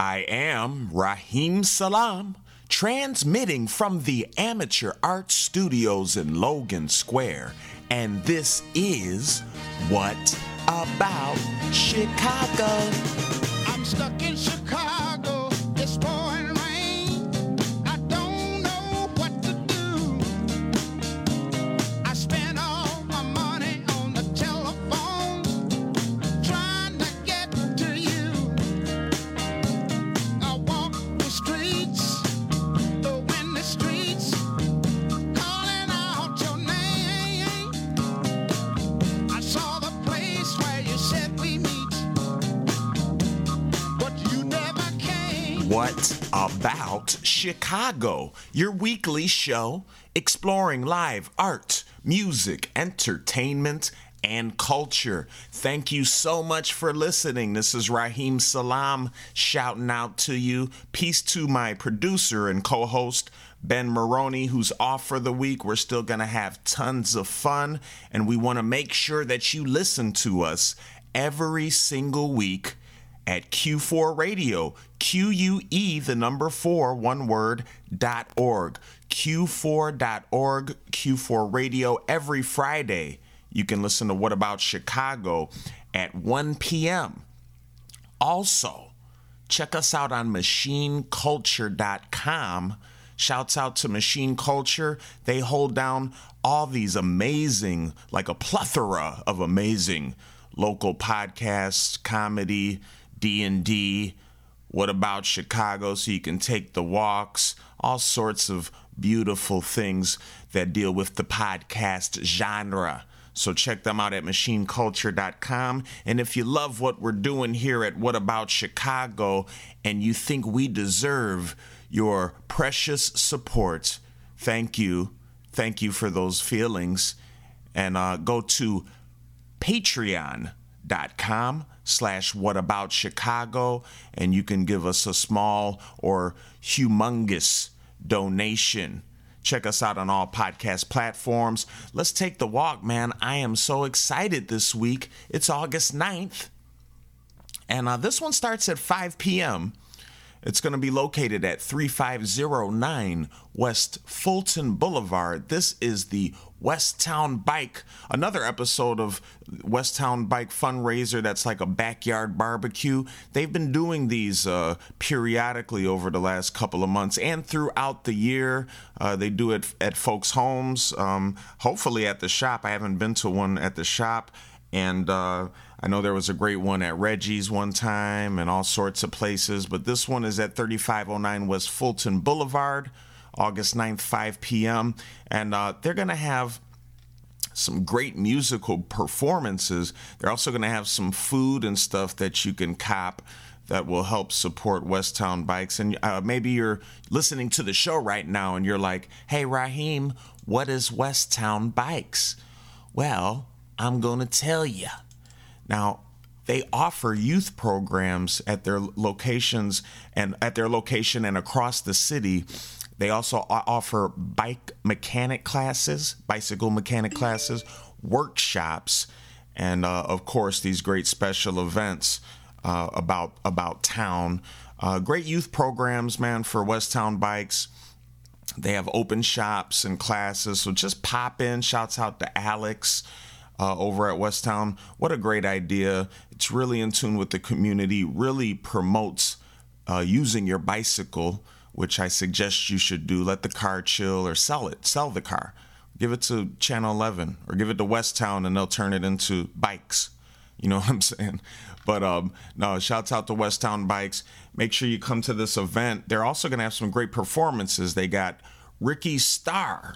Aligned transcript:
I 0.00 0.24
am 0.28 0.88
Raheem 0.94 1.62
Salam, 1.62 2.34
transmitting 2.70 3.66
from 3.66 4.04
the 4.04 4.28
Amateur 4.38 4.94
Art 5.02 5.30
Studios 5.30 6.16
in 6.16 6.40
Logan 6.40 6.88
Square, 6.88 7.52
and 7.90 8.24
this 8.24 8.62
is 8.74 9.40
What 9.90 10.16
About 10.66 11.36
Chicago? 11.70 12.80
I'm 13.66 13.84
stuck 13.84 14.22
in 14.22 14.36
Chicago. 14.36 14.59
Chicago? 47.40 48.34
Your 48.52 48.70
weekly 48.70 49.26
show 49.26 49.84
exploring 50.14 50.82
live 50.82 51.30
art, 51.38 51.84
music, 52.04 52.70
entertainment, 52.76 53.90
and 54.22 54.58
culture. 54.58 55.26
Thank 55.50 55.90
you 55.90 56.04
so 56.04 56.42
much 56.42 56.74
for 56.74 56.92
listening. 56.92 57.54
This 57.54 57.74
is 57.74 57.88
Raheem 57.88 58.40
Salam 58.40 59.10
shouting 59.32 59.90
out 59.90 60.18
to 60.18 60.34
you. 60.34 60.68
Peace 60.92 61.22
to 61.22 61.48
my 61.48 61.72
producer 61.72 62.46
and 62.46 62.62
co 62.62 62.84
host. 62.84 63.30
Ben 63.62 63.88
Maroney, 63.88 64.46
who's 64.46 64.70
off 64.78 65.06
for 65.06 65.18
the 65.18 65.32
week. 65.32 65.64
We're 65.64 65.76
still 65.76 66.02
going 66.02 66.20
to 66.20 66.26
have 66.26 66.62
tons 66.64 67.14
of 67.14 67.26
fun, 67.26 67.80
and 68.10 68.28
we 68.28 68.36
want 68.36 68.58
to 68.58 68.62
make 68.62 68.92
sure 68.92 69.24
that 69.24 69.54
you 69.54 69.64
listen 69.64 70.12
to 70.12 70.42
us 70.42 70.76
every 71.14 71.70
single 71.70 72.34
week 72.34 72.74
at 73.26 73.50
Que4 73.50 74.16
Radio, 74.16 74.74
Q 75.00 75.30
U 75.30 75.60
E, 75.70 75.98
the 75.98 76.14
number 76.14 76.50
four, 76.50 76.94
one 76.94 77.26
word, 77.26 77.64
dot 77.96 78.28
org. 78.36 78.78
Que4.org, 79.10 80.76
Que4 80.92 81.52
Radio, 81.52 81.98
every 82.08 82.42
Friday. 82.42 83.18
You 83.52 83.64
can 83.64 83.82
listen 83.82 84.06
to 84.08 84.14
What 84.14 84.32
About 84.32 84.60
Chicago 84.60 85.50
at 85.92 86.14
1 86.14 86.54
p.m. 86.54 87.22
Also, 88.20 88.92
check 89.48 89.74
us 89.74 89.92
out 89.92 90.12
on 90.12 90.30
machineculture.com. 90.30 92.76
Shouts 93.16 93.56
out 93.56 93.74
to 93.76 93.88
Machine 93.88 94.36
Culture. 94.36 94.98
They 95.24 95.40
hold 95.40 95.74
down 95.74 96.12
all 96.44 96.66
these 96.66 96.94
amazing, 96.94 97.92
like 98.12 98.28
a 98.28 98.34
plethora 98.34 99.24
of 99.26 99.40
amazing 99.40 100.14
local 100.56 100.94
podcasts, 100.94 102.00
comedy, 102.02 102.80
D&D, 103.18 104.14
what 104.70 104.88
about 104.88 105.26
Chicago 105.26 105.94
so 105.96 106.12
you 106.12 106.20
can 106.20 106.38
take 106.38 106.74
the 106.74 106.82
walks, 106.82 107.56
all 107.80 107.98
sorts 107.98 108.48
of 108.48 108.70
beautiful 108.98 109.60
things 109.60 110.16
that 110.52 110.72
deal 110.72 110.92
with 110.92 111.16
the 111.16 111.24
podcast 111.24 112.22
genre. 112.22 113.04
So 113.34 113.52
check 113.52 113.82
them 113.82 113.98
out 113.98 114.12
at 114.12 114.22
machineculture.com. 114.22 115.84
And 116.04 116.20
if 116.20 116.36
you 116.36 116.44
love 116.44 116.80
what 116.80 117.00
we're 117.00 117.10
doing 117.12 117.54
here 117.54 117.82
at 117.84 117.96
What 117.96 118.14
About 118.14 118.50
Chicago 118.50 119.46
and 119.84 120.02
you 120.02 120.14
think 120.14 120.46
we 120.46 120.68
deserve 120.68 121.56
your 121.88 122.34
precious 122.46 123.06
support, 123.06 123.98
thank 124.36 124.78
you. 124.78 125.14
Thank 125.52 125.82
you 125.82 125.90
for 125.90 126.10
those 126.10 126.40
feelings. 126.40 127.16
And 127.74 127.96
uh, 127.96 128.18
go 128.18 128.40
to 128.40 128.84
patreon.com 129.60 130.54
slash 131.90 132.34
what 132.34 132.56
about 132.56 132.92
chicago? 132.92 133.82
And 134.14 134.34
you 134.34 134.42
can 134.42 134.64
give 134.64 134.86
us 134.86 135.06
a 135.06 135.14
small 135.14 135.80
or 135.98 136.34
humongous 136.62 137.70
donation. 138.06 139.02
Check 139.42 139.66
us 139.66 139.82
out 139.82 139.98
on 139.98 140.10
all 140.10 140.26
podcast 140.26 140.88
platforms. 140.90 141.66
Let's 141.92 142.12
take 142.12 142.38
the 142.38 142.46
walk 142.46 142.84
man. 142.84 143.12
I 143.20 143.36
am 143.36 143.56
so 143.56 143.84
excited 143.84 144.48
this 144.48 144.74
week. 144.74 145.10
It's 145.28 145.50
august 145.50 145.94
9th 145.94 146.48
and 147.68 147.88
uh, 147.88 147.96
this 147.96 148.20
one 148.20 148.32
starts 148.32 148.68
at 148.68 148.78
5 148.78 149.18
p.m 149.18 149.72
it's 150.42 150.60
going 150.60 150.72
to 150.72 150.78
be 150.78 150.90
located 150.90 151.44
at 151.44 151.60
3509 151.60 153.28
West 153.54 153.98
Fulton 154.04 154.74
Boulevard. 154.74 155.48
This 155.48 155.74
is 155.80 156.06
the 156.06 156.34
Westtown 156.62 157.44
Bike, 157.44 157.84
another 158.10 158.44
episode 158.44 159.00
of 159.00 159.20
Westtown 159.48 160.28
Bike 160.28 160.50
fundraiser 160.50 161.22
that's 161.22 161.46
like 161.46 161.60
a 161.60 161.66
backyard 161.66 162.36
barbecue. 162.36 163.04
They've 163.32 163.52
been 163.52 163.72
doing 163.72 164.08
these 164.08 164.46
uh, 164.46 164.74
periodically 164.98 165.86
over 165.86 166.10
the 166.10 166.20
last 166.20 166.54
couple 166.54 166.84
of 166.84 166.90
months 166.90 167.18
and 167.18 167.44
throughout 167.44 168.04
the 168.04 168.14
year. 168.14 168.66
Uh, 169.00 169.16
they 169.16 169.30
do 169.30 169.52
it 169.52 169.74
at 169.80 169.96
folks' 169.96 170.32
homes, 170.32 170.92
um, 170.98 171.36
hopefully 171.58 172.06
at 172.06 172.20
the 172.20 172.28
shop. 172.28 172.64
I 172.64 172.70
haven't 172.70 172.98
been 172.98 173.14
to 173.14 173.30
one 173.30 173.56
at 173.58 173.76
the 173.76 173.84
shop. 173.84 174.30
And 174.72 175.10
uh, 175.10 175.48
I 175.80 175.88
know 175.88 176.00
there 176.00 176.14
was 176.14 176.28
a 176.28 176.34
great 176.34 176.56
one 176.56 176.82
at 176.82 176.96
Reggie's 176.96 177.50
one 177.50 177.72
time 177.72 178.38
and 178.38 178.48
all 178.48 178.64
sorts 178.64 179.02
of 179.02 179.10
places, 179.10 179.66
but 179.66 179.84
this 179.84 180.08
one 180.08 180.24
is 180.24 180.38
at 180.38 180.54
3509 180.54 181.48
West 181.48 181.70
Fulton 181.70 182.20
Boulevard, 182.20 182.90
August 183.40 183.74
9th, 183.74 184.00
5 184.02 184.40
p.m. 184.42 184.94
And 185.28 185.54
uh, 185.54 185.74
they're 185.80 185.94
going 185.94 186.08
to 186.08 186.14
have 186.14 186.60
some 187.54 187.84
great 187.84 188.16
musical 188.16 188.78
performances. 188.78 189.94
They're 190.18 190.30
also 190.30 190.50
going 190.50 190.62
to 190.62 190.68
have 190.68 190.86
some 190.86 191.10
food 191.10 191.64
and 191.64 191.78
stuff 191.78 192.14
that 192.16 192.44
you 192.44 192.52
can 192.52 192.74
cop 192.74 193.22
that 193.68 193.86
will 193.86 194.02
help 194.02 194.30
support 194.30 194.84
Westtown 194.84 195.46
Bikes. 195.46 195.78
And 195.78 195.98
uh, 196.02 196.20
maybe 196.22 196.50
you're 196.50 196.80
listening 197.08 197.48
to 197.50 197.62
the 197.62 197.72
show 197.72 197.96
right 197.96 198.28
now 198.28 198.56
and 198.56 198.66
you're 198.66 198.78
like, 198.78 199.08
hey, 199.28 199.46
Raheem, 199.46 200.12
what 200.44 200.68
is 200.68 200.90
Westtown 200.90 201.74
Bikes? 201.74 202.36
Well, 202.92 203.46
I'm 203.78 204.00
going 204.00 204.18
to 204.18 204.26
tell 204.26 204.66
you. 204.66 204.88
Now, 205.68 206.00
they 206.46 206.64
offer 206.72 207.14
youth 207.14 207.56
programs 207.56 208.42
at 208.44 208.64
their 208.64 208.80
locations 208.80 209.82
and 210.14 210.34
at 210.42 210.56
their 210.56 210.68
location 210.68 211.24
and 211.24 211.38
across 211.38 211.80
the 211.80 211.94
city. 211.94 212.44
They 213.00 213.08
also 213.08 213.46
offer 213.48 214.12
bike 214.14 214.72
mechanic 214.84 215.42
classes, 215.42 216.16
bicycle 216.26 216.68
mechanic 216.68 217.14
classes, 217.14 217.64
workshops, 218.02 219.06
and 219.56 219.86
uh, 219.86 220.02
of 220.02 220.26
course 220.26 220.60
these 220.60 220.82
great 220.82 221.06
special 221.06 221.62
events 221.62 222.20
uh, 222.62 222.90
about 222.92 223.38
about 223.42 223.82
town. 223.82 224.42
Uh, 224.78 224.98
great 224.98 225.24
youth 225.24 225.50
programs, 225.50 226.20
man, 226.20 226.42
for 226.42 226.62
Westtown 226.62 227.18
Bikes. 227.18 227.68
They 228.58 228.74
have 228.74 228.90
open 228.92 229.22
shops 229.22 229.86
and 229.86 229.98
classes, 229.98 230.60
so 230.60 230.70
just 230.70 231.02
pop 231.02 231.40
in. 231.40 231.62
Shouts 231.62 231.98
out 231.98 232.20
to 232.20 232.38
Alex 232.38 233.02
uh, 233.58 233.78
over 233.78 234.10
at 234.10 234.18
Westtown. 234.18 234.76
What 234.98 235.10
a 235.10 235.16
great 235.16 235.46
idea! 235.46 236.10
It's 236.32 236.50
really 236.50 236.82
in 236.82 236.92
tune 236.92 237.16
with 237.16 237.30
the 237.30 237.38
community. 237.38 238.04
Really 238.04 238.52
promotes 238.52 239.38
uh, 239.88 240.04
using 240.06 240.46
your 240.46 240.58
bicycle, 240.58 241.42
which 241.80 241.98
I 241.98 242.08
suggest 242.08 242.68
you 242.68 242.76
should 242.76 243.06
do. 243.06 243.24
Let 243.24 243.40
the 243.40 243.48
car 243.48 243.80
chill 243.80 244.28
or 244.28 244.34
sell 244.34 244.68
it. 244.68 244.84
Sell 244.84 245.08
the 245.08 245.22
car. 245.22 245.54
Give 245.96 246.12
it 246.12 246.20
to 246.22 246.50
Channel 246.58 246.92
11 246.92 247.38
or 247.48 247.54
give 247.54 247.70
it 247.70 247.78
to 247.78 247.86
Westtown, 247.86 248.46
and 248.46 248.54
they'll 248.54 248.66
turn 248.66 248.92
it 248.92 249.02
into 249.02 249.48
bikes. 249.56 250.10
You 250.60 250.68
know 250.68 250.76
what 250.80 250.90
I'm 250.90 251.00
saying? 251.00 251.40
But 251.86 252.02
um, 252.02 252.34
no, 252.54 252.78
shouts 252.78 253.12
out 253.12 253.26
to 253.28 253.34
Westtown 253.34 253.88
Bikes. 253.88 254.24
Make 254.54 254.74
sure 254.74 254.88
you 254.88 254.98
come 254.98 255.22
to 255.22 255.32
this 255.32 255.56
event. 255.56 256.10
They're 256.10 256.22
also 256.22 256.50
going 256.50 256.58
to 256.58 256.64
have 256.64 256.74
some 256.74 256.90
great 256.90 257.12
performances. 257.12 257.94
They 257.94 258.08
got 258.08 258.38
Ricky 258.78 259.16
Starr, 259.16 259.94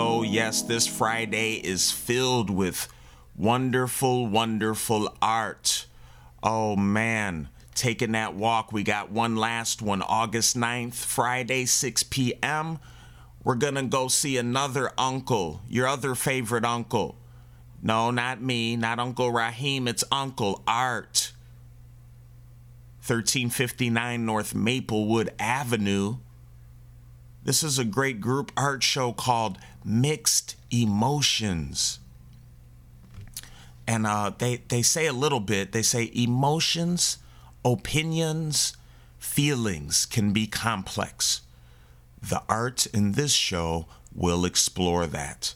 Chicago? 0.00 0.22
Yes, 0.22 0.62
this 0.62 0.86
Friday 0.86 1.54
is 1.56 1.90
filled 1.90 2.48
with 2.48 2.88
wonderful, 3.36 4.26
wonderful 4.26 5.14
art. 5.20 5.86
Oh 6.42 6.74
man, 6.74 7.50
taking 7.74 8.12
that 8.12 8.34
walk. 8.34 8.72
We 8.72 8.82
got 8.82 9.10
one 9.10 9.36
last 9.36 9.82
one, 9.82 10.00
August 10.00 10.56
9th, 10.56 10.94
Friday, 10.94 11.66
6 11.66 12.02
p.m. 12.04 12.78
We're 13.44 13.56
gonna 13.56 13.82
go 13.82 14.08
see 14.08 14.38
another 14.38 14.90
uncle, 14.96 15.60
your 15.68 15.86
other 15.86 16.14
favorite 16.14 16.64
uncle. 16.64 17.16
No, 17.82 18.10
not 18.10 18.40
me, 18.40 18.76
not 18.76 18.98
Uncle 18.98 19.30
Raheem, 19.30 19.86
it's 19.86 20.04
Uncle 20.10 20.62
Art. 20.66 21.32
1359 23.06 24.24
North 24.24 24.54
Maplewood 24.54 25.30
Avenue. 25.38 26.16
This 27.42 27.62
is 27.62 27.78
a 27.78 27.84
great 27.84 28.20
group 28.20 28.52
art 28.56 28.82
show 28.82 29.12
called 29.12 29.58
Mixed 29.84 30.56
Emotions. 30.70 31.98
And 33.86 34.06
uh, 34.06 34.30
they, 34.38 34.62
they 34.68 34.82
say 34.82 35.06
a 35.06 35.12
little 35.12 35.40
bit, 35.40 35.72
they 35.72 35.82
say 35.82 36.12
emotions, 36.14 37.18
opinions, 37.64 38.76
feelings 39.18 40.06
can 40.06 40.32
be 40.32 40.46
complex. 40.46 41.40
The 42.22 42.42
art 42.48 42.86
in 42.86 43.12
this 43.12 43.32
show 43.32 43.86
will 44.14 44.44
explore 44.44 45.06
that. 45.08 45.54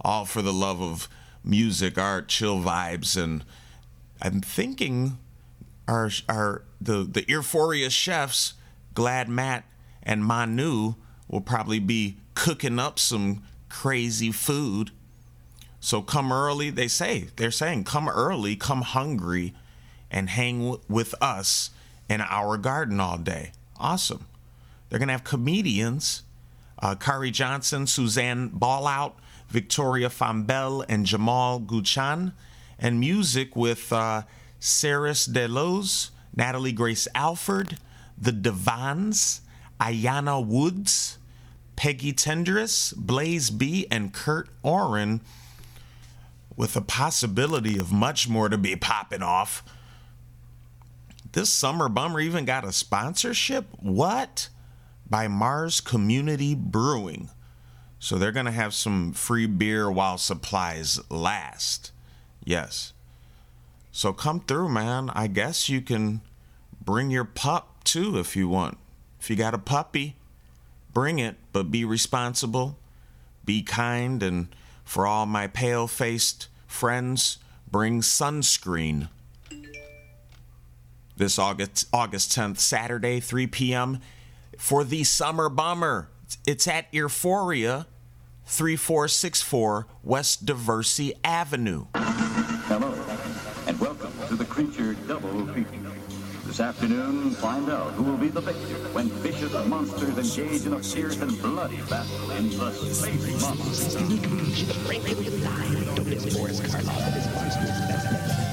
All 0.00 0.24
for 0.24 0.40
the 0.42 0.52
love 0.52 0.80
of 0.80 1.08
music, 1.44 1.98
art, 1.98 2.28
chill 2.28 2.58
vibes, 2.58 3.22
and 3.22 3.44
I'm 4.20 4.40
thinking 4.40 5.18
our 5.86 6.10
our 6.28 6.62
the 6.80 7.04
the 7.04 7.24
Euphoria 7.28 7.90
chefs, 7.90 8.54
Glad 8.94 9.28
Matt 9.28 9.64
and 10.02 10.24
Manu, 10.24 10.94
will 11.28 11.40
probably 11.40 11.78
be 11.78 12.16
cooking 12.34 12.78
up 12.78 12.98
some 12.98 13.42
crazy 13.68 14.32
food. 14.32 14.90
So 15.80 16.02
come 16.02 16.32
early. 16.32 16.70
They 16.70 16.88
say 16.88 17.28
they're 17.36 17.50
saying 17.50 17.84
come 17.84 18.08
early, 18.08 18.56
come 18.56 18.82
hungry, 18.82 19.54
and 20.10 20.30
hang 20.30 20.60
w- 20.60 20.80
with 20.88 21.14
us 21.20 21.70
in 22.08 22.20
our 22.20 22.56
garden 22.56 23.00
all 23.00 23.18
day. 23.18 23.52
Awesome. 23.78 24.26
They're 24.92 24.98
gonna 24.98 25.12
have 25.12 25.24
comedians, 25.24 26.22
uh, 26.78 26.96
Kari 26.96 27.30
Johnson, 27.30 27.86
Suzanne 27.86 28.50
Ballout, 28.50 29.14
Victoria 29.48 30.10
Fambel, 30.10 30.84
and 30.86 31.06
Jamal 31.06 31.60
Guchan, 31.60 32.34
and 32.78 33.00
music 33.00 33.56
with 33.56 33.90
uh, 33.90 34.24
Saris 34.60 35.24
Delos, 35.24 36.10
Natalie 36.36 36.72
Grace 36.72 37.08
Alford, 37.14 37.78
The 38.18 38.32
Divans, 38.32 39.40
Ayana 39.80 40.44
Woods, 40.44 41.16
Peggy 41.74 42.12
Tenderis, 42.12 42.94
Blaze 42.94 43.48
B, 43.48 43.86
and 43.90 44.12
Kurt 44.12 44.50
Oren, 44.62 45.22
with 46.54 46.76
a 46.76 46.82
possibility 46.82 47.78
of 47.78 47.92
much 47.92 48.28
more 48.28 48.50
to 48.50 48.58
be 48.58 48.76
popping 48.76 49.22
off. 49.22 49.64
This 51.32 51.48
summer 51.48 51.88
bummer 51.88 52.20
even 52.20 52.44
got 52.44 52.66
a 52.66 52.72
sponsorship? 52.72 53.68
What? 53.80 54.50
By 55.12 55.28
Marz 55.28 55.84
Community 55.84 56.54
Brewing. 56.54 57.28
So 57.98 58.16
they're 58.16 58.32
going 58.32 58.46
to 58.46 58.50
have 58.50 58.72
some 58.72 59.12
free 59.12 59.44
beer 59.46 59.90
while 59.90 60.16
supplies 60.16 60.98
last. 61.10 61.92
Yes. 62.42 62.94
So 63.90 64.14
come 64.14 64.40
through, 64.40 64.70
man. 64.70 65.10
I 65.10 65.26
guess 65.26 65.68
you 65.68 65.82
can 65.82 66.22
bring 66.80 67.10
your 67.10 67.26
pup 67.26 67.84
too 67.84 68.18
if 68.18 68.34
you 68.34 68.48
want. 68.48 68.78
If 69.20 69.28
you 69.28 69.36
got 69.36 69.52
a 69.52 69.58
puppy, 69.58 70.16
bring 70.94 71.18
it, 71.18 71.36
but 71.52 71.70
be 71.70 71.84
responsible, 71.84 72.78
be 73.44 73.62
kind, 73.62 74.22
and 74.22 74.48
for 74.82 75.06
all 75.06 75.26
my 75.26 75.46
pale 75.46 75.88
faced 75.88 76.48
friends, 76.66 77.36
bring 77.70 78.00
sunscreen. 78.00 79.10
this 81.18 81.38
August 81.38 81.86
August 81.92 82.32
10th, 82.32 82.60
Saturday, 82.60 83.20
3 83.20 83.46
p.m. 83.48 84.00
for 84.62 84.84
the 84.84 85.02
Summer 85.02 85.48
Bummer. 85.48 86.08
It's 86.46 86.68
at 86.68 86.86
Euphoria, 86.92 87.88
3464 88.46 89.88
West 90.04 90.46
Diversey 90.46 91.14
Avenue. 91.24 91.86
Hello, 91.96 92.94
and 93.66 93.80
welcome 93.80 94.12
to 94.28 94.36
the 94.36 94.44
Creature 94.44 94.94
Double 95.08 95.48
Feature. 95.48 95.81
This 96.52 96.60
afternoon, 96.60 97.30
find 97.30 97.70
out 97.70 97.92
who 97.92 98.02
will 98.02 98.18
be 98.18 98.28
the 98.28 98.42
victor 98.42 98.74
when 98.92 99.08
vicious 99.08 99.54
monsters 99.68 100.38
engage 100.38 100.66
in 100.66 100.74
a 100.74 100.82
fierce 100.82 101.18
and 101.22 101.40
bloody 101.40 101.80
battle 101.88 102.30
in 102.32 102.50
the 102.50 102.70
Space 102.92 103.40
Monster. 103.40 104.00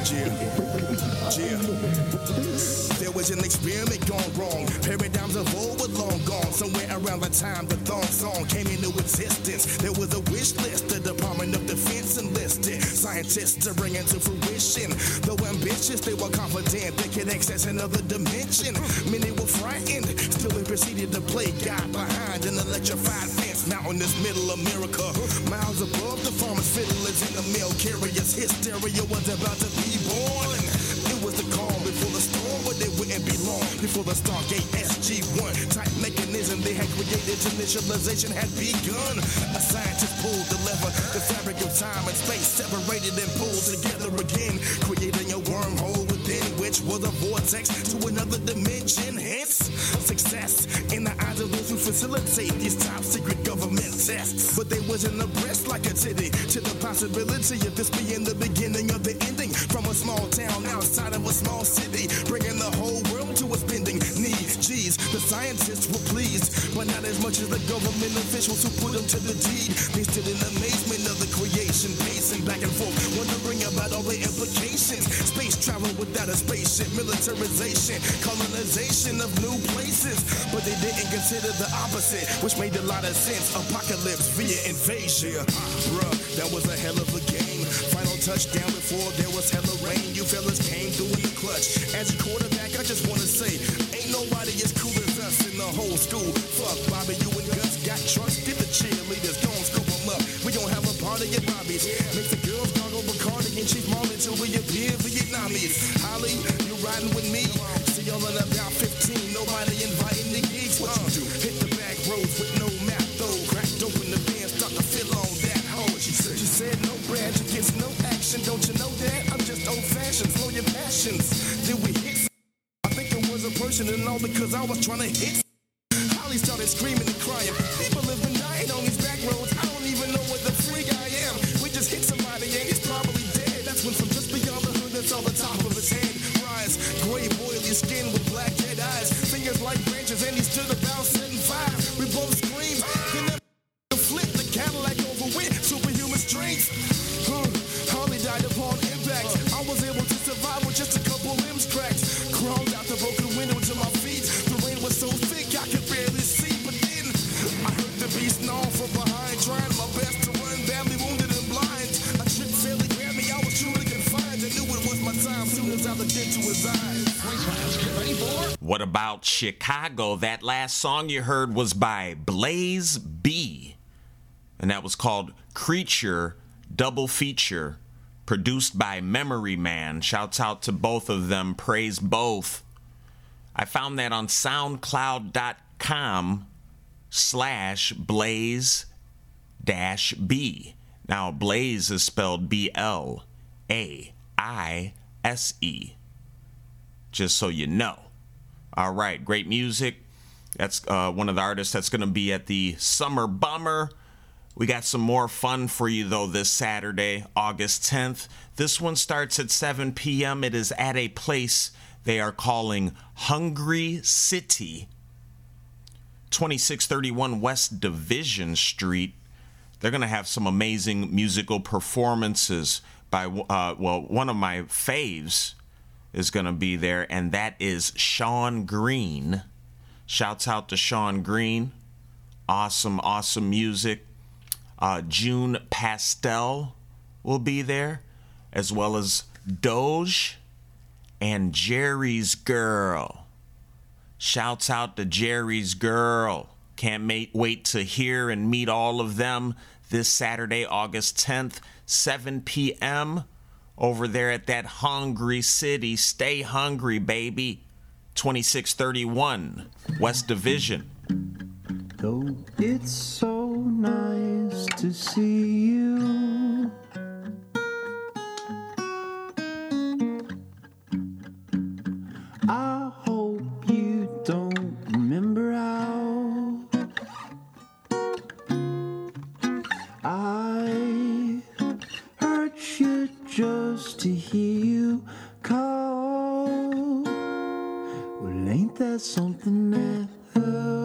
Yeah. 0.09 1.59
There 2.99 3.11
was 3.11 3.31
an 3.31 3.39
experiment 3.39 4.05
gone 4.07 4.31
wrong. 4.35 4.67
Paradigms 4.83 5.35
of 5.35 5.47
old 5.55 5.81
were 5.81 5.87
long 5.99 6.23
gone. 6.25 6.51
Somewhere 6.51 6.87
around 6.91 7.21
the 7.21 7.29
time 7.29 7.65
the 7.65 7.77
thong 7.87 8.03
song 8.03 8.45
came 8.45 8.67
into 8.67 8.89
existence, 8.99 9.77
there 9.77 9.93
was 9.93 10.13
a 10.13 10.19
wish 10.31 10.53
list. 10.59 10.89
The 10.89 10.99
Department 10.99 11.55
of 11.55 11.65
Defense 11.65 12.17
enlisted 12.17 12.83
scientists 12.83 13.65
to 13.65 13.73
bring 13.73 13.95
into 13.95 14.19
fruition. 14.19 14.91
Though 15.23 15.39
ambitious, 15.47 16.01
they 16.01 16.13
were 16.13 16.29
confident 16.29 16.97
they 16.97 17.09
could 17.09 17.29
access 17.29 17.65
another 17.65 17.88
dimension. 17.97 18.73
Many 19.09 19.31
were 19.31 19.49
frightened, 19.49 20.07
still 20.19 20.51
they 20.51 20.63
proceeded 20.63 21.11
to 21.13 21.21
play 21.21 21.51
God 21.65 21.91
behind 21.91 22.45
an 22.45 22.57
electrified 22.57 23.29
fence 23.29 23.67
mountainous 23.67 24.13
middle 24.23 24.51
America. 24.51 25.05
Miles 25.49 25.81
above 25.81 26.21
the 26.25 26.31
farmers, 26.31 26.69
fiddlers, 26.69 27.21
and 27.25 27.33
the 27.37 27.45
mail 27.57 27.71
carriers. 27.81 28.33
Hysteria 28.33 29.03
was 29.09 29.25
about 29.29 29.57
to 29.61 29.69
be 29.81 29.97
born. 30.09 30.59
It 31.09 31.19
was 31.25 31.35
the 31.35 31.47
calm 31.51 31.79
before 31.83 32.13
the 32.15 32.23
storm, 32.23 32.61
but 32.63 32.77
they 32.79 32.89
wouldn't 32.97 33.25
be 33.25 33.35
long 33.43 33.65
before 33.83 34.05
the 34.05 34.15
Stargate 34.15 34.65
SG-1 34.77 35.51
type 35.73 35.91
mechanism 35.99 36.61
they 36.61 36.73
had 36.73 36.87
created. 36.95 37.37
Initialization 37.57 38.31
had 38.31 38.47
begun. 38.55 39.19
A 39.53 39.61
scientist 39.61 40.15
pulled 40.23 40.47
the 40.47 40.59
lever, 40.63 40.91
the 41.11 41.19
fabric 41.19 41.59
of 41.59 41.71
time 41.75 42.05
and 42.07 42.15
space 42.15 42.47
separated 42.47 43.17
and 43.19 43.31
pulled 43.35 43.63
together 43.67 44.09
again, 44.15 44.55
creating 44.85 45.33
a 45.35 45.39
wormhole 45.51 45.98
which 46.69 46.85
was 46.85 47.01
a 47.01 47.09
vortex 47.17 47.65
to 47.89 47.97
another 48.05 48.37
dimension. 48.45 49.17
Hence, 49.17 49.73
success 50.05 50.69
in 50.93 51.03
the 51.03 51.09
eyes 51.25 51.41
of 51.41 51.49
those 51.49 51.65
who 51.65 51.77
facilitate 51.77 52.53
these 52.61 52.77
top 52.77 53.01
secret 53.01 53.43
government 53.43 53.89
tests. 53.97 54.53
But 54.53 54.69
they 54.69 54.77
wasn't 54.85 55.17
abreast 55.17 55.67
like 55.67 55.89
a 55.89 55.93
titty 55.97 56.29
to 56.29 56.61
the 56.61 56.75
possibility 56.77 57.57
of 57.65 57.73
this 57.73 57.89
being 57.89 58.21
the 58.21 58.37
beginning 58.37 58.93
of 58.93 59.01
the 59.01 59.17
ending 59.25 59.49
from 59.49 59.85
a 59.89 59.95
small 59.97 60.29
town 60.29 60.61
outside 60.69 61.17
of 61.17 61.25
a 61.25 61.33
small 61.33 61.65
city, 61.65 62.05
bringing 62.29 62.61
the 62.61 62.69
whole 62.77 63.01
world 63.09 63.33
to 63.41 63.49
its 63.49 63.65
bending 63.65 63.97
knees. 64.21 64.61
Geez, 64.61 64.93
the 65.09 65.17
scientists 65.17 65.89
were 65.89 66.05
pleased, 66.13 66.53
but 66.77 66.85
not 66.85 67.01
as 67.01 67.17
much 67.17 67.41
as 67.41 67.49
the 67.49 67.61
government 67.65 68.13
officials 68.29 68.61
who 68.61 68.69
put 68.77 68.93
them 68.93 69.07
to 69.09 69.17
the 69.25 69.33
deed. 69.41 69.73
They 69.97 70.05
stood 70.05 70.29
in 70.29 70.37
amazement 70.53 71.09
of 71.09 71.17
the 71.17 71.29
creation, 71.33 71.97
pacing 72.05 72.45
back 72.45 72.61
and 72.61 72.73
forth, 72.77 72.93
wondering 73.17 73.65
about 73.65 73.89
all 73.89 74.05
the 74.05 74.21
implications. 74.21 74.68
Space 74.79 75.59
travel 75.59 75.91
without 75.99 76.31
a 76.31 76.37
spaceship, 76.39 76.87
militarization, 76.95 77.99
colonization 78.23 79.19
of 79.19 79.27
new 79.43 79.51
places. 79.75 80.23
But 80.55 80.63
they 80.63 80.75
didn't 80.79 81.11
consider 81.11 81.51
the 81.59 81.67
opposite, 81.83 82.23
which 82.39 82.55
made 82.55 82.75
a 82.79 82.85
lot 82.87 83.03
of 83.03 83.11
sense. 83.11 83.51
Apocalypse 83.51 84.31
via 84.39 84.55
invasion. 84.71 85.43
Bruh, 85.91 86.15
that 86.39 86.47
was 86.55 86.63
a 86.71 86.77
hell 86.79 86.95
of 86.95 87.11
a 87.11 87.19
game. 87.27 87.67
Final 87.91 88.15
touchdown 88.23 88.71
before 88.71 89.03
there 89.19 89.27
was 89.35 89.51
hella 89.51 89.75
rain. 89.83 90.15
You 90.15 90.23
fellas 90.23 90.63
came 90.63 90.87
through 90.95 91.11
in 91.11 91.27
the 91.27 91.33
clutch. 91.35 91.83
As 91.91 92.15
a 92.15 92.17
quarterback, 92.23 92.71
I 92.79 92.83
just 92.87 93.03
wanna 93.11 93.27
say, 93.27 93.59
ain't 93.91 94.15
nobody 94.15 94.55
as 94.63 94.71
cool 94.79 94.95
as 94.95 95.19
us 95.19 95.43
in 95.43 95.59
the 95.59 95.69
whole 95.75 95.99
school. 95.99 96.31
Fuck 96.55 96.79
Bobby, 96.87 97.19
you 97.19 97.29
and 97.35 97.51
Gus 97.51 97.83
got 97.83 97.99
trust. 98.07 98.47
Get 98.47 98.55
the 98.55 98.69
cheerleaders, 98.71 99.43
gon' 99.43 99.59
scoop 99.59 99.83
them 99.83 100.15
up. 100.15 100.23
We 100.47 100.55
gon' 100.55 100.71
have 100.71 100.87
a 100.87 100.95
party 101.03 101.27
at 101.35 101.43
Bobby's. 101.51 101.83
Make 102.15 102.31
the 102.31 102.39
gargle 102.99 103.13
Bacardi 103.13 103.57
and 103.57 103.67
Chief 103.67 103.87
Marlin 103.89 104.17
till 104.19 104.35
we 104.35 104.47
appear 104.55 104.91
Vietnamese. 104.99 105.95
Holly, 106.03 106.35
you 106.67 106.75
riding 106.83 107.13
with 107.15 107.27
me? 107.31 107.43
See 107.95 108.03
y'all 108.03 108.23
in 108.27 108.35
about 108.35 108.71
15. 108.75 109.33
Nobody 109.33 109.83
inviting 109.83 110.31
the 110.33 110.41
geeks. 110.47 110.79
What 110.79 110.91
you 111.15 111.21
do? 111.21 111.23
Uh, 111.23 111.39
hit 111.39 111.55
the 111.59 111.69
back 111.79 111.97
roads 112.07 112.39
with 112.39 112.51
no 112.59 112.67
map 112.87 113.03
though. 113.19 113.39
Cracked 113.51 113.79
open 113.83 114.11
the 114.11 114.19
van, 114.31 114.47
start 114.49 114.73
to 114.75 114.83
fill 114.83 115.11
on 115.15 115.31
that 115.47 115.63
hoe. 115.71 115.97
She 115.99 116.11
said, 116.11 116.37
she 116.37 116.47
said 116.47 116.75
no 116.83 116.95
bread, 117.07 117.31
you 117.39 117.45
gets 117.55 117.71
no 117.79 117.89
action. 118.09 118.41
Don't 118.43 118.63
you 118.67 118.75
know 118.79 118.91
that? 119.05 119.21
I'm 119.31 119.43
just 119.43 119.67
old 119.67 119.83
fashioned. 119.83 120.31
Slow 120.31 120.49
your 120.49 120.67
passions. 120.75 121.67
Did 121.67 121.79
we 121.83 121.91
hit? 121.99 122.27
I 122.83 122.89
think 122.89 123.11
it 123.11 123.31
was 123.31 123.45
a 123.45 123.53
person 123.59 123.87
and 123.89 124.07
all 124.07 124.19
because 124.19 124.53
I 124.53 124.63
was 124.65 124.79
trying 124.83 124.99
to 124.99 125.11
hit. 125.11 125.48
Chicago? 169.39 170.17
That 170.17 170.43
last 170.43 170.77
song 170.77 171.07
you 171.07 171.23
heard 171.23 171.55
was 171.55 171.73
by 171.73 172.13
Blaze 172.13 172.97
B. 172.97 173.77
And 174.59 174.69
that 174.69 174.83
was 174.83 174.95
called 174.95 175.31
Creature 175.53 176.35
Double 176.75 177.07
Feature, 177.07 177.77
produced 178.25 178.77
by 178.77 178.99
Memory 178.99 179.55
Man. 179.55 180.01
Shouts 180.01 180.41
out 180.41 180.61
to 180.63 180.73
both 180.73 181.09
of 181.09 181.29
them. 181.29 181.55
Praise 181.55 181.99
both. 181.99 182.65
I 183.55 183.63
found 183.63 183.97
that 183.97 184.11
on 184.11 184.27
SoundCloud.com 184.27 186.45
slash 187.09 187.93
Blaze 187.93 188.87
dash 189.63 190.13
B. 190.15 190.75
Now, 191.07 191.31
Blaze 191.31 191.89
is 191.89 192.03
spelled 192.03 192.49
B 192.49 192.71
L 192.75 193.23
A 193.71 194.13
I 194.37 194.91
S 195.23 195.53
E 195.61 195.93
just 197.13 197.37
so 197.37 197.47
you 197.47 197.67
know. 197.67 198.08
All 198.79 198.93
right, 198.93 199.25
great 199.25 199.45
music. 199.45 199.95
That's 200.55 200.87
uh, 200.87 201.11
one 201.11 201.27
of 201.27 201.35
the 201.35 201.41
artists 201.41 201.73
that's 201.73 201.89
going 201.89 201.99
to 201.99 202.07
be 202.07 202.31
at 202.31 202.45
the 202.45 202.77
Summer 202.79 203.27
Bummer. 203.27 203.89
We 204.55 204.67
got 204.67 204.85
some 204.85 205.01
more 205.01 205.27
fun 205.27 205.67
for 205.67 205.89
you, 205.89 206.07
though, 206.07 206.27
this 206.27 206.49
Saturday, 206.49 207.25
August 207.35 207.83
10th. 207.91 208.29
This 208.55 208.79
one 208.79 208.95
starts 208.95 209.37
at 209.37 209.51
7 209.51 209.91
p.m. 209.91 210.45
It 210.45 210.55
is 210.55 210.71
at 210.77 210.95
a 210.95 211.09
place 211.09 211.71
they 212.05 212.21
are 212.21 212.31
calling 212.31 212.95
Hungry 213.15 213.99
City, 214.01 214.87
2631 216.29 217.41
West 217.41 217.81
Division 217.81 218.55
Street. 218.55 219.13
They're 219.81 219.91
going 219.91 219.99
to 219.99 220.07
have 220.07 220.25
some 220.25 220.47
amazing 220.47 221.13
musical 221.13 221.59
performances 221.59 222.79
by, 223.11 223.25
uh, 223.25 223.75
well, 223.77 224.03
one 224.03 224.29
of 224.29 224.37
my 224.37 224.61
faves 224.61 225.55
is 226.13 226.31
going 226.31 226.45
to 226.45 226.51
be 226.51 226.75
there, 226.75 227.11
and 227.11 227.31
that 227.31 227.55
is 227.59 227.93
Sean 227.95 228.65
Green. 228.65 229.43
Shouts 230.05 230.47
out 230.47 230.69
to 230.69 230.77
Sean 230.77 231.21
Green. 231.21 231.71
Awesome, 232.47 232.99
awesome 233.01 233.49
music. 233.49 234.05
Uh, 234.79 235.01
June 235.01 235.57
Pastel 235.69 236.75
will 237.21 237.39
be 237.39 237.61
there, 237.61 238.01
as 238.51 238.71
well 238.71 238.97
as 238.97 239.23
Doge 239.61 240.37
and 241.21 241.53
Jerry's 241.53 242.33
Girl. 242.33 243.27
Shouts 244.17 244.69
out 244.69 244.97
to 244.97 245.05
Jerry's 245.05 245.75
Girl. 245.75 246.49
Can't 246.75 247.03
ma- 247.03 247.25
wait 247.33 247.65
to 247.65 247.83
hear 247.83 248.29
and 248.29 248.49
meet 248.49 248.69
all 248.69 248.99
of 248.99 249.17
them 249.17 249.53
this 249.89 250.09
Saturday, 250.09 250.65
August 250.65 251.17
10th, 251.17 251.59
7 251.85 252.41
p.m 252.41 253.25
over 253.79 254.07
there 254.07 254.31
at 254.31 254.47
that 254.47 254.65
hungry 254.65 255.41
city. 255.41 255.95
Stay 255.95 256.41
hungry, 256.41 256.99
baby. 256.99 257.63
2631 258.15 259.69
West 259.99 260.27
Division. 260.27 260.89
Though 261.97 262.35
it's 262.57 262.91
so 262.91 263.47
nice 263.47 264.65
to 264.77 264.93
see 264.93 265.67
you. 265.67 266.71
I 272.47 272.91
hope 273.05 273.41
you 273.67 274.09
don't 274.25 274.77
remember 274.91 275.53
I 275.53 275.88
just 283.39 284.01
to 284.01 284.13
hear 284.13 284.65
you 284.65 285.01
call. 285.43 287.03
Well, 288.19 288.49
ain't 288.49 288.75
that 288.75 288.99
something 288.99 290.09
else? 290.35 290.78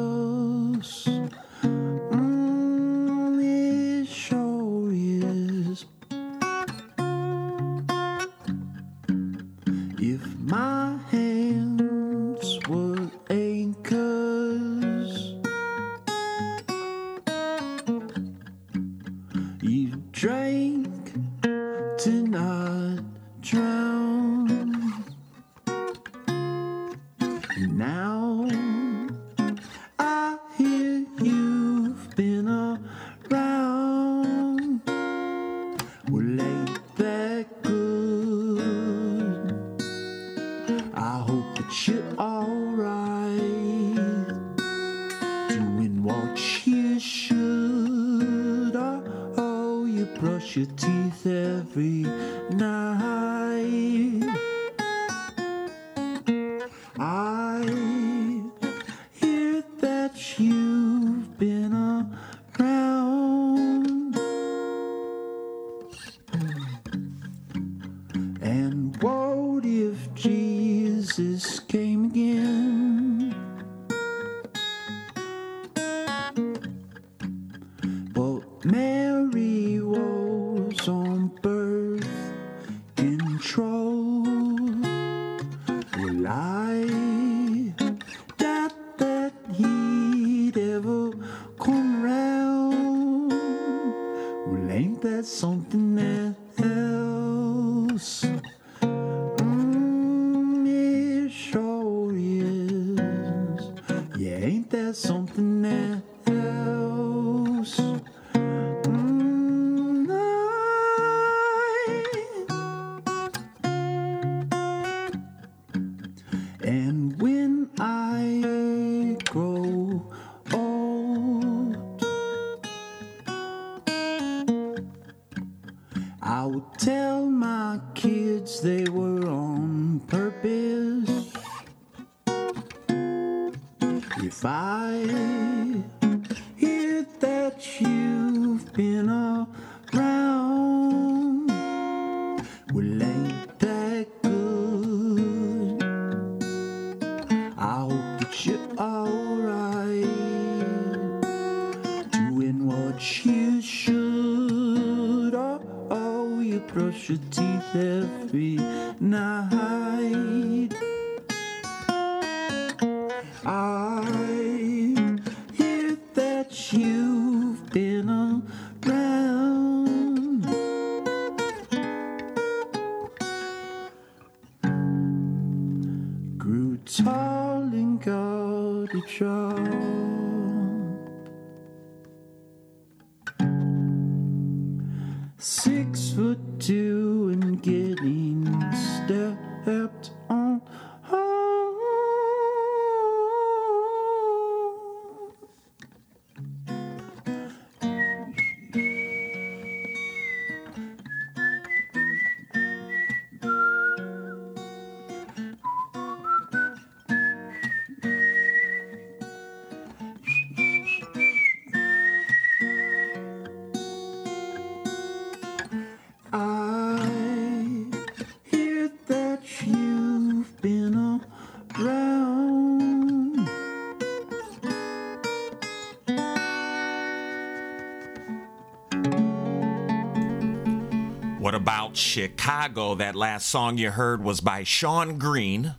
Chicago? 231.97 232.95
That 232.95 233.15
last 233.15 233.49
song 233.49 233.79
you 233.79 233.91
heard 233.91 234.23
was 234.23 234.41
by 234.41 234.65
Sean 234.65 235.19
Green. 235.19 235.77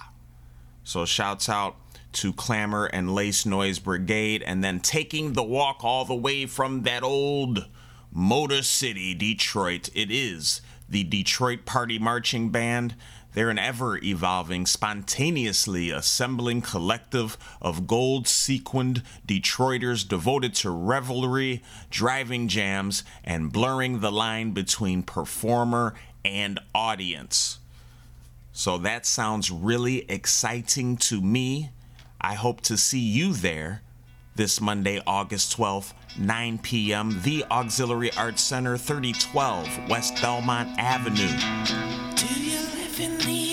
So 0.85 1.05
shouts 1.05 1.49
out 1.49 1.77
to 2.13 2.33
Clamor 2.33 2.87
and 2.87 3.15
Lace 3.15 3.45
Noise 3.47 3.79
Brigade, 3.79 4.43
and 4.43 4.63
then 4.63 4.81
taking 4.81 5.33
the 5.33 5.43
walk 5.43 5.83
all 5.83 6.05
the 6.05 6.15
way 6.15 6.47
from 6.47 6.83
that 6.83 7.03
old 7.03 7.67
Motor 8.13 8.63
City, 8.63 9.15
Detroit. 9.15 9.91
It 9.95 10.11
is 10.11 10.61
the 10.89 11.05
Detroit 11.05 11.65
Party 11.65 11.99
Marching 11.99 12.51
Band. 12.51 12.95
They're 13.37 13.51
an 13.51 13.59
ever 13.59 13.99
evolving, 13.99 14.65
spontaneously 14.65 15.91
assembling 15.91 16.63
collective 16.63 17.37
of 17.61 17.87
gold 17.87 18.27
sequined 18.27 19.03
Detroiters 19.29 20.09
devoted 20.09 20.55
to 20.55 20.71
revelry, 20.71 21.63
driving 21.91 22.49
jams, 22.49 23.05
and 23.23 23.53
blurring 23.53 24.01
the 24.01 24.11
line 24.11 24.53
between 24.53 25.03
performer 25.03 25.93
and 26.25 26.59
audience. 26.75 27.59
So 28.53 28.79
that 28.79 29.05
sounds 29.05 29.51
really 29.51 30.11
exciting 30.11 30.97
to 30.97 31.21
me. 31.21 31.73
I 32.19 32.37
hope 32.37 32.63
to 32.63 32.79
see 32.79 33.01
you 33.01 33.35
there 33.35 33.83
this 34.35 34.63
Monday, 34.63 35.03
August 35.07 35.59
12th, 35.59 35.93
9 36.19 36.57
p.m., 36.61 37.21
the 37.23 37.45
Auxiliary 37.51 38.13
Arts 38.15 38.41
Center, 38.41 38.79
3012 38.79 39.91
West 39.91 40.23
Belmont 40.23 40.71
Avenue. 40.79 42.06
In 42.99 43.19
the 43.19 43.46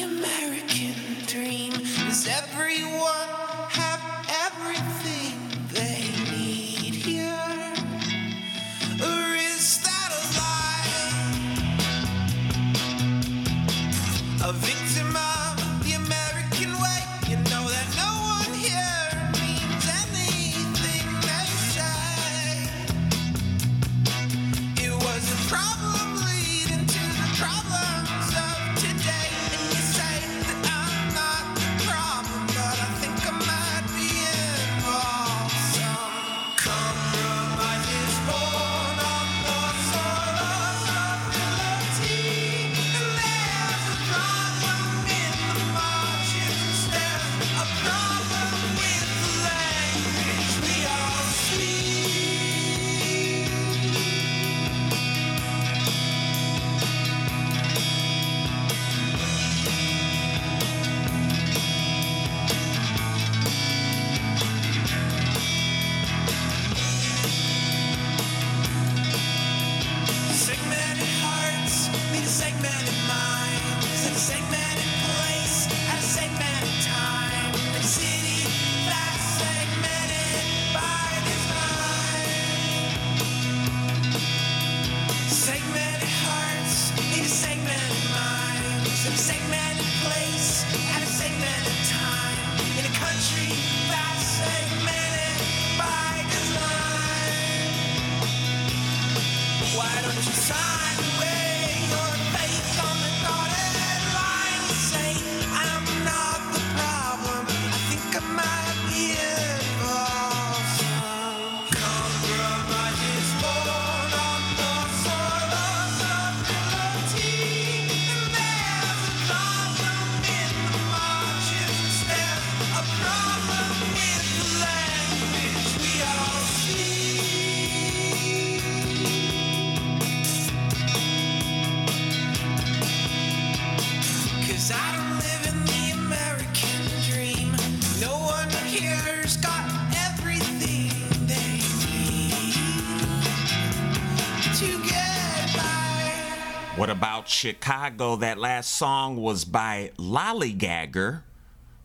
Chicago? 147.44 148.16
That 148.16 148.38
last 148.38 148.74
song 148.74 149.18
was 149.18 149.44
by 149.44 149.92
Lollygagger. 149.98 151.24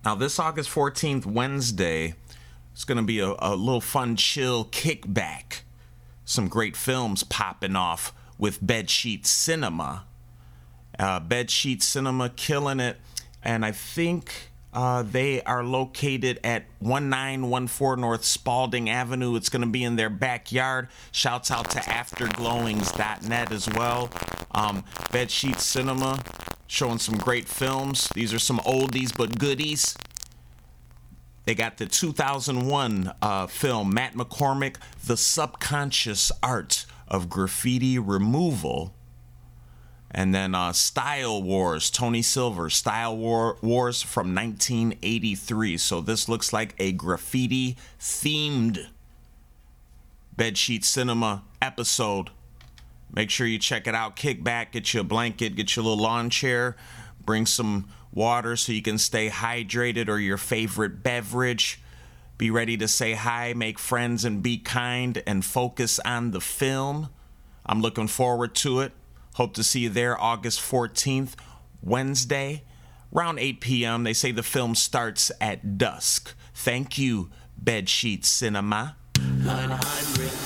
Now, 0.05 0.15
this 0.15 0.39
August 0.39 0.69
14th, 0.69 1.25
Wednesday, 1.25 2.15
it's 2.71 2.85
going 2.85 2.97
to 2.97 3.03
be 3.03 3.19
a, 3.19 3.35
a 3.39 3.55
little 3.55 3.81
fun, 3.81 4.15
chill 4.15 4.63
kickback. 4.65 5.63
Some 6.23 6.47
great 6.47 6.77
films 6.77 7.23
popping 7.23 7.75
off 7.75 8.13
with 8.37 8.63
Bedsheet 8.63 9.25
Cinema. 9.25 10.05
Uh, 10.97 11.19
Bedsheet 11.19 11.81
Cinema 11.81 12.29
killing 12.29 12.79
it. 12.79 12.97
And 13.43 13.65
I 13.65 13.71
think 13.71 14.51
uh, 14.73 15.03
they 15.03 15.41
are 15.43 15.63
located 15.63 16.39
at 16.43 16.65
1914 16.79 18.01
North 18.01 18.25
Spalding 18.25 18.89
Avenue. 18.89 19.35
It's 19.35 19.49
going 19.49 19.61
to 19.61 19.67
be 19.67 19.83
in 19.83 19.95
their 19.95 20.09
backyard. 20.09 20.87
Shouts 21.11 21.51
out 21.51 21.69
to 21.71 21.79
afterglowings.net 21.79 23.51
as 23.51 23.69
well. 23.69 24.09
Um, 24.51 24.83
Bedsheet 25.11 25.59
Cinema 25.59 26.19
showing 26.67 26.97
some 26.97 27.17
great 27.17 27.47
films. 27.47 28.09
These 28.15 28.33
are 28.33 28.39
some 28.39 28.59
oldies 28.59 29.15
but 29.15 29.37
goodies. 29.37 29.95
They 31.45 31.55
got 31.55 31.77
the 31.77 31.85
2001 31.85 33.13
uh, 33.21 33.47
film, 33.47 33.93
Matt 33.93 34.13
McCormick, 34.13 34.77
The 35.05 35.17
Subconscious 35.17 36.31
Art 36.41 36.85
of 37.07 37.29
Graffiti 37.29 37.99
Removal. 37.99 38.93
And 40.13 40.33
then 40.33 40.53
uh, 40.53 40.73
Style 40.73 41.41
Wars, 41.41 41.89
Tony 41.89 42.21
Silver, 42.21 42.69
Style 42.69 43.17
War- 43.17 43.57
Wars 43.61 44.03
from 44.03 44.35
1983. 44.35 45.77
So 45.77 46.01
this 46.01 46.29
looks 46.29 46.53
like 46.53 46.75
a 46.77 46.91
graffiti 46.91 47.77
themed 47.99 48.85
Bedsheet 50.37 50.83
Cinema 50.83 51.43
episode. 51.61 52.29
Make 53.11 53.31
sure 53.31 53.47
you 53.47 53.57
check 53.57 53.87
it 53.87 53.95
out. 53.95 54.15
Kick 54.15 54.43
back, 54.43 54.71
get 54.73 54.93
you 54.93 55.01
a 55.01 55.03
blanket, 55.03 55.55
get 55.55 55.75
you 55.75 55.81
a 55.81 55.83
little 55.83 56.03
lawn 56.03 56.29
chair, 56.29 56.75
bring 57.23 57.45
some 57.45 57.87
water 58.11 58.55
so 58.55 58.71
you 58.71 58.81
can 58.81 58.97
stay 58.97 59.29
hydrated 59.29 60.09
or 60.09 60.19
your 60.19 60.37
favorite 60.37 61.01
beverage. 61.01 61.79
Be 62.37 62.49
ready 62.51 62.77
to 62.77 62.87
say 62.87 63.13
hi, 63.13 63.53
make 63.53 63.79
friends, 63.79 64.25
and 64.25 64.41
be 64.43 64.57
kind 64.57 65.21
and 65.25 65.45
focus 65.45 65.99
on 65.99 66.31
the 66.31 66.41
film. 66.41 67.09
I'm 67.65 67.81
looking 67.81 68.07
forward 68.07 68.55
to 68.55 68.81
it. 68.81 68.91
Hope 69.35 69.53
to 69.55 69.63
see 69.63 69.81
you 69.81 69.89
there 69.89 70.19
August 70.19 70.59
14th, 70.59 71.33
Wednesday, 71.81 72.63
around 73.15 73.39
8 73.39 73.61
p.m. 73.61 74.03
They 74.03 74.13
say 74.13 74.31
the 74.31 74.43
film 74.43 74.75
starts 74.75 75.31
at 75.41 75.77
dusk. 75.77 76.35
Thank 76.53 76.97
you, 76.97 77.29
Bedsheet 77.61 78.25
Cinema. 78.25 78.95
100 79.17 80.42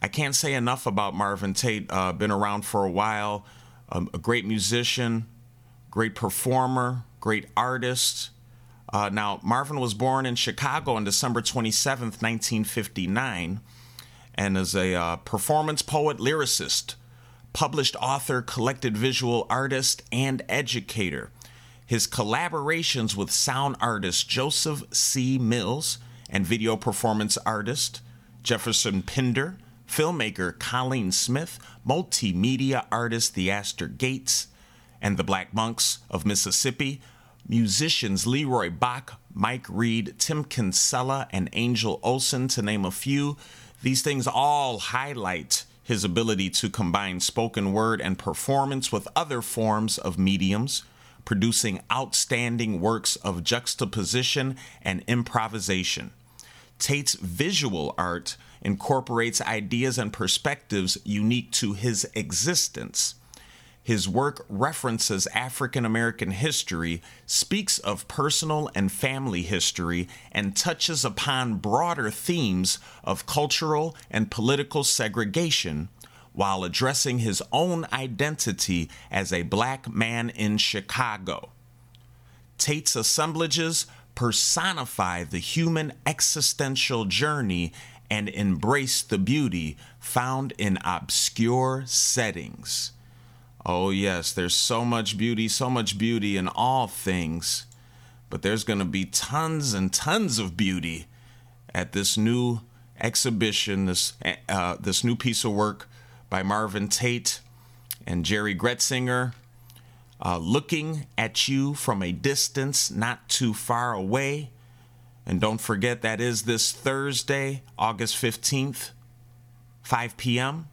I 0.00 0.08
can't 0.08 0.34
say 0.34 0.54
enough 0.54 0.86
about 0.86 1.14
Marvin 1.14 1.52
Tate. 1.52 1.90
Uh, 1.90 2.12
been 2.12 2.30
around 2.30 2.64
for 2.64 2.84
a 2.84 2.90
while, 2.90 3.44
um, 3.90 4.08
a 4.14 4.18
great 4.18 4.44
musician, 4.44 5.26
great 5.90 6.14
performer, 6.14 7.02
great 7.26 7.46
artist. 7.56 8.30
Uh, 8.92 9.10
now, 9.12 9.40
Marvin 9.42 9.80
was 9.80 9.94
born 9.94 10.24
in 10.24 10.36
Chicago 10.36 10.94
on 10.94 11.02
December 11.02 11.42
27th, 11.42 12.22
1959, 12.22 13.58
and 14.36 14.56
is 14.56 14.76
a 14.76 14.94
uh, 14.94 15.16
performance 15.16 15.82
poet, 15.82 16.18
lyricist, 16.18 16.94
published 17.52 17.96
author, 17.96 18.42
collected 18.42 18.96
visual 18.96 19.44
artist, 19.50 20.04
and 20.12 20.40
educator. 20.48 21.32
His 21.84 22.06
collaborations 22.06 23.16
with 23.16 23.32
sound 23.32 23.74
artist 23.80 24.28
Joseph 24.28 24.84
C. 24.92 25.36
Mills 25.36 25.98
and 26.30 26.46
video 26.46 26.76
performance 26.76 27.36
artist 27.38 28.02
Jefferson 28.44 29.02
Pinder, 29.02 29.58
filmmaker 29.90 30.56
Colleen 30.56 31.10
Smith, 31.10 31.58
multimedia 31.84 32.86
artist 32.92 33.34
Theaster 33.34 33.88
Gates, 33.88 34.46
and 35.02 35.16
the 35.16 35.24
Black 35.24 35.52
Monks 35.52 35.98
of 36.08 36.24
Mississippi, 36.24 37.00
musicians 37.48 38.26
Leroy 38.26 38.70
Bach, 38.70 39.20
Mike 39.32 39.66
Reed, 39.68 40.14
Tim 40.18 40.44
Kinsella, 40.44 41.28
and 41.30 41.48
Angel 41.52 42.00
Olsen, 42.02 42.48
to 42.48 42.62
name 42.62 42.84
a 42.84 42.90
few. 42.90 43.36
These 43.82 44.02
things 44.02 44.26
all 44.26 44.78
highlight 44.78 45.64
his 45.82 46.02
ability 46.02 46.50
to 46.50 46.68
combine 46.68 47.20
spoken 47.20 47.72
word 47.72 48.00
and 48.00 48.18
performance 48.18 48.90
with 48.90 49.06
other 49.14 49.40
forms 49.40 49.98
of 49.98 50.18
mediums, 50.18 50.82
producing 51.24 51.80
outstanding 51.92 52.80
works 52.80 53.16
of 53.16 53.44
juxtaposition 53.44 54.56
and 54.82 55.04
improvisation. 55.06 56.10
Tate's 56.78 57.14
visual 57.14 57.94
art 57.96 58.36
incorporates 58.62 59.40
ideas 59.40 59.98
and 59.98 60.12
perspectives 60.12 60.98
unique 61.04 61.52
to 61.52 61.74
his 61.74 62.08
existence. 62.14 63.14
His 63.86 64.08
work 64.08 64.44
references 64.48 65.28
African 65.28 65.84
American 65.84 66.32
history, 66.32 67.00
speaks 67.24 67.78
of 67.78 68.08
personal 68.08 68.68
and 68.74 68.90
family 68.90 69.42
history, 69.42 70.08
and 70.32 70.56
touches 70.56 71.04
upon 71.04 71.58
broader 71.58 72.10
themes 72.10 72.80
of 73.04 73.26
cultural 73.26 73.96
and 74.10 74.28
political 74.28 74.82
segregation 74.82 75.88
while 76.32 76.64
addressing 76.64 77.20
his 77.20 77.40
own 77.52 77.86
identity 77.92 78.90
as 79.08 79.32
a 79.32 79.42
black 79.42 79.88
man 79.88 80.30
in 80.30 80.58
Chicago. 80.58 81.50
Tate's 82.58 82.96
assemblages 82.96 83.86
personify 84.16 85.22
the 85.22 85.38
human 85.38 85.92
existential 86.04 87.04
journey 87.04 87.72
and 88.10 88.28
embrace 88.30 89.00
the 89.00 89.18
beauty 89.18 89.76
found 90.00 90.54
in 90.58 90.76
obscure 90.84 91.84
settings. 91.86 92.90
Oh, 93.68 93.90
yes, 93.90 94.30
there's 94.30 94.54
so 94.54 94.84
much 94.84 95.18
beauty, 95.18 95.48
so 95.48 95.68
much 95.68 95.98
beauty 95.98 96.36
in 96.36 96.46
all 96.46 96.86
things, 96.86 97.66
but 98.30 98.42
there's 98.42 98.62
going 98.62 98.78
to 98.78 98.84
be 98.84 99.04
tons 99.04 99.74
and 99.74 99.92
tons 99.92 100.38
of 100.38 100.56
beauty 100.56 101.06
at 101.74 101.90
this 101.90 102.16
new 102.16 102.60
exhibition, 103.00 103.86
this, 103.86 104.12
uh, 104.48 104.76
this 104.78 105.02
new 105.02 105.16
piece 105.16 105.44
of 105.44 105.50
work 105.50 105.88
by 106.30 106.44
Marvin 106.44 106.86
Tate 106.86 107.40
and 108.06 108.24
Jerry 108.24 108.54
Gretzinger. 108.54 109.34
Uh, 110.24 110.38
looking 110.38 111.06
at 111.18 111.48
you 111.48 111.74
from 111.74 112.04
a 112.04 112.12
distance 112.12 112.88
not 112.88 113.28
too 113.28 113.52
far 113.52 113.94
away. 113.94 114.50
And 115.26 115.40
don't 115.40 115.60
forget 115.60 116.02
that 116.02 116.20
is 116.20 116.42
this 116.42 116.70
Thursday, 116.70 117.64
August 117.76 118.14
15th, 118.14 118.90
5 119.82 120.16
p.m. 120.16 120.68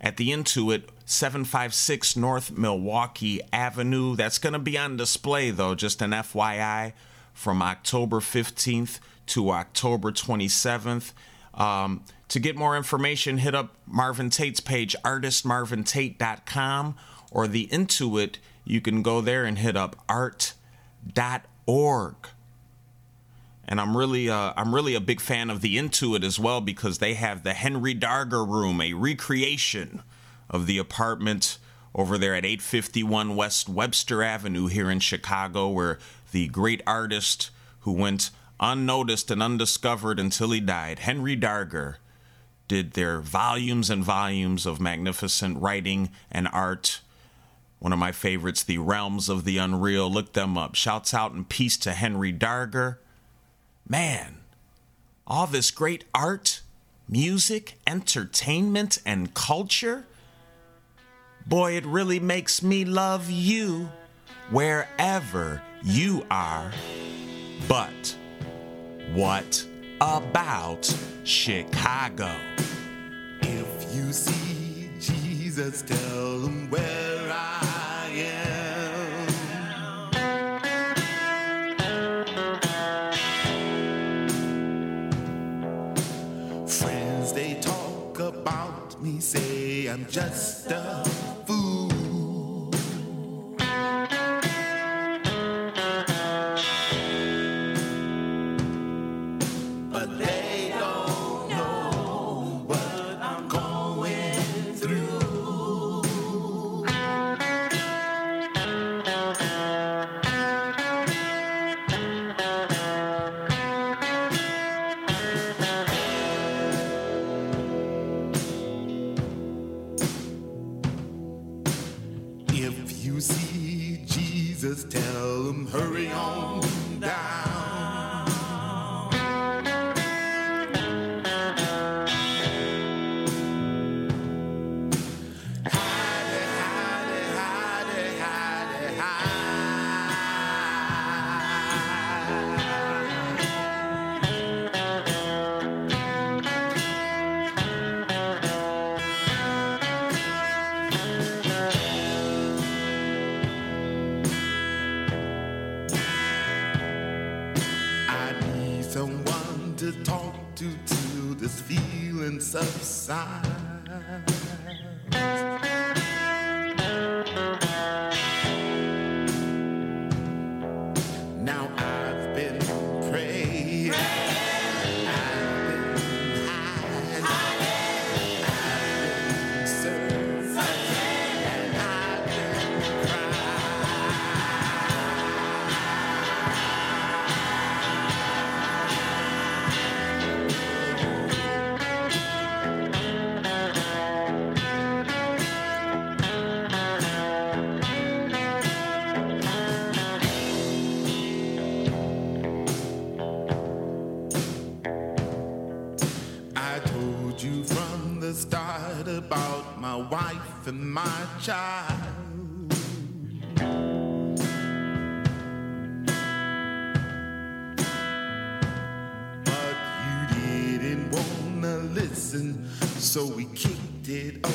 at 0.00 0.16
the 0.16 0.30
Intuit 0.30 0.84
756 1.06 2.16
North 2.16 2.58
Milwaukee 2.58 3.40
Avenue. 3.52 4.16
That's 4.16 4.38
going 4.38 4.54
to 4.54 4.58
be 4.58 4.76
on 4.76 4.96
display, 4.96 5.52
though, 5.52 5.76
just 5.76 6.02
an 6.02 6.10
FYI, 6.10 6.94
from 7.32 7.62
October 7.62 8.18
15th 8.18 8.98
to 9.26 9.50
October 9.50 10.10
27th. 10.10 11.12
Um, 11.54 12.04
to 12.28 12.40
get 12.40 12.56
more 12.56 12.76
information, 12.76 13.38
hit 13.38 13.54
up 13.54 13.76
Marvin 13.86 14.30
Tate's 14.30 14.58
page, 14.58 14.96
artistmarvintate.com, 15.04 16.96
or 17.30 17.46
the 17.46 17.68
Intuit. 17.68 18.38
You 18.64 18.80
can 18.80 19.02
go 19.02 19.20
there 19.20 19.44
and 19.44 19.58
hit 19.58 19.76
up 19.76 19.94
art.org. 20.08 20.56
And 23.68 23.80
I'm 23.80 23.96
really, 23.96 24.28
uh, 24.28 24.52
I'm 24.56 24.74
really 24.74 24.96
a 24.96 25.00
big 25.00 25.20
fan 25.20 25.50
of 25.50 25.60
the 25.60 25.76
Intuit 25.76 26.24
as 26.24 26.40
well 26.40 26.60
because 26.60 26.98
they 26.98 27.14
have 27.14 27.44
the 27.44 27.54
Henry 27.54 27.94
Darger 27.94 28.46
Room, 28.46 28.80
a 28.80 28.92
recreation 28.92 30.02
of 30.48 30.66
the 30.66 30.78
apartment 30.78 31.58
over 31.94 32.18
there 32.18 32.34
at 32.34 32.44
851 32.44 33.36
West 33.36 33.68
Webster 33.68 34.22
Avenue 34.22 34.66
here 34.66 34.90
in 34.90 35.00
Chicago, 35.00 35.68
where 35.68 35.98
the 36.32 36.48
great 36.48 36.82
artist 36.86 37.50
who 37.80 37.92
went 37.92 38.30
unnoticed 38.60 39.30
and 39.30 39.42
undiscovered 39.42 40.18
until 40.20 40.50
he 40.50 40.60
died, 40.60 41.00
Henry 41.00 41.36
Darger, 41.36 41.96
did 42.68 42.92
their 42.92 43.20
volumes 43.20 43.90
and 43.90 44.02
volumes 44.02 44.66
of 44.66 44.80
magnificent 44.80 45.58
writing 45.60 46.10
and 46.30 46.48
art. 46.48 47.00
One 47.78 47.92
of 47.92 47.98
my 47.98 48.12
favorites, 48.12 48.62
The 48.62 48.78
Realms 48.78 49.28
of 49.28 49.44
the 49.44 49.58
Unreal. 49.58 50.10
Look 50.10 50.32
them 50.32 50.58
up. 50.58 50.74
Shouts 50.74 51.14
out 51.14 51.32
and 51.32 51.48
peace 51.48 51.76
to 51.78 51.92
Henry 51.92 52.32
Darger. 52.32 52.96
Man, 53.88 54.38
all 55.26 55.46
this 55.46 55.70
great 55.70 56.04
art, 56.14 56.62
music, 57.08 57.78
entertainment, 57.86 58.98
and 59.06 59.32
culture. 59.34 60.06
Boy, 61.48 61.76
it 61.76 61.86
really 61.86 62.18
makes 62.18 62.60
me 62.60 62.84
love 62.84 63.30
you 63.30 63.88
wherever 64.50 65.62
you 65.84 66.26
are. 66.28 66.72
But 67.68 68.16
what 69.14 69.64
about 70.00 70.92
Chicago? 71.22 72.34
If 73.42 73.94
you 73.94 74.12
see 74.12 74.90
Jesus, 74.98 75.82
tell 75.82 76.40
him 76.40 76.68
where 76.68 77.15
feeling 162.64 163.55
so 223.16 223.24
we 223.28 223.46
kicked 223.46 224.08
it 224.08 224.45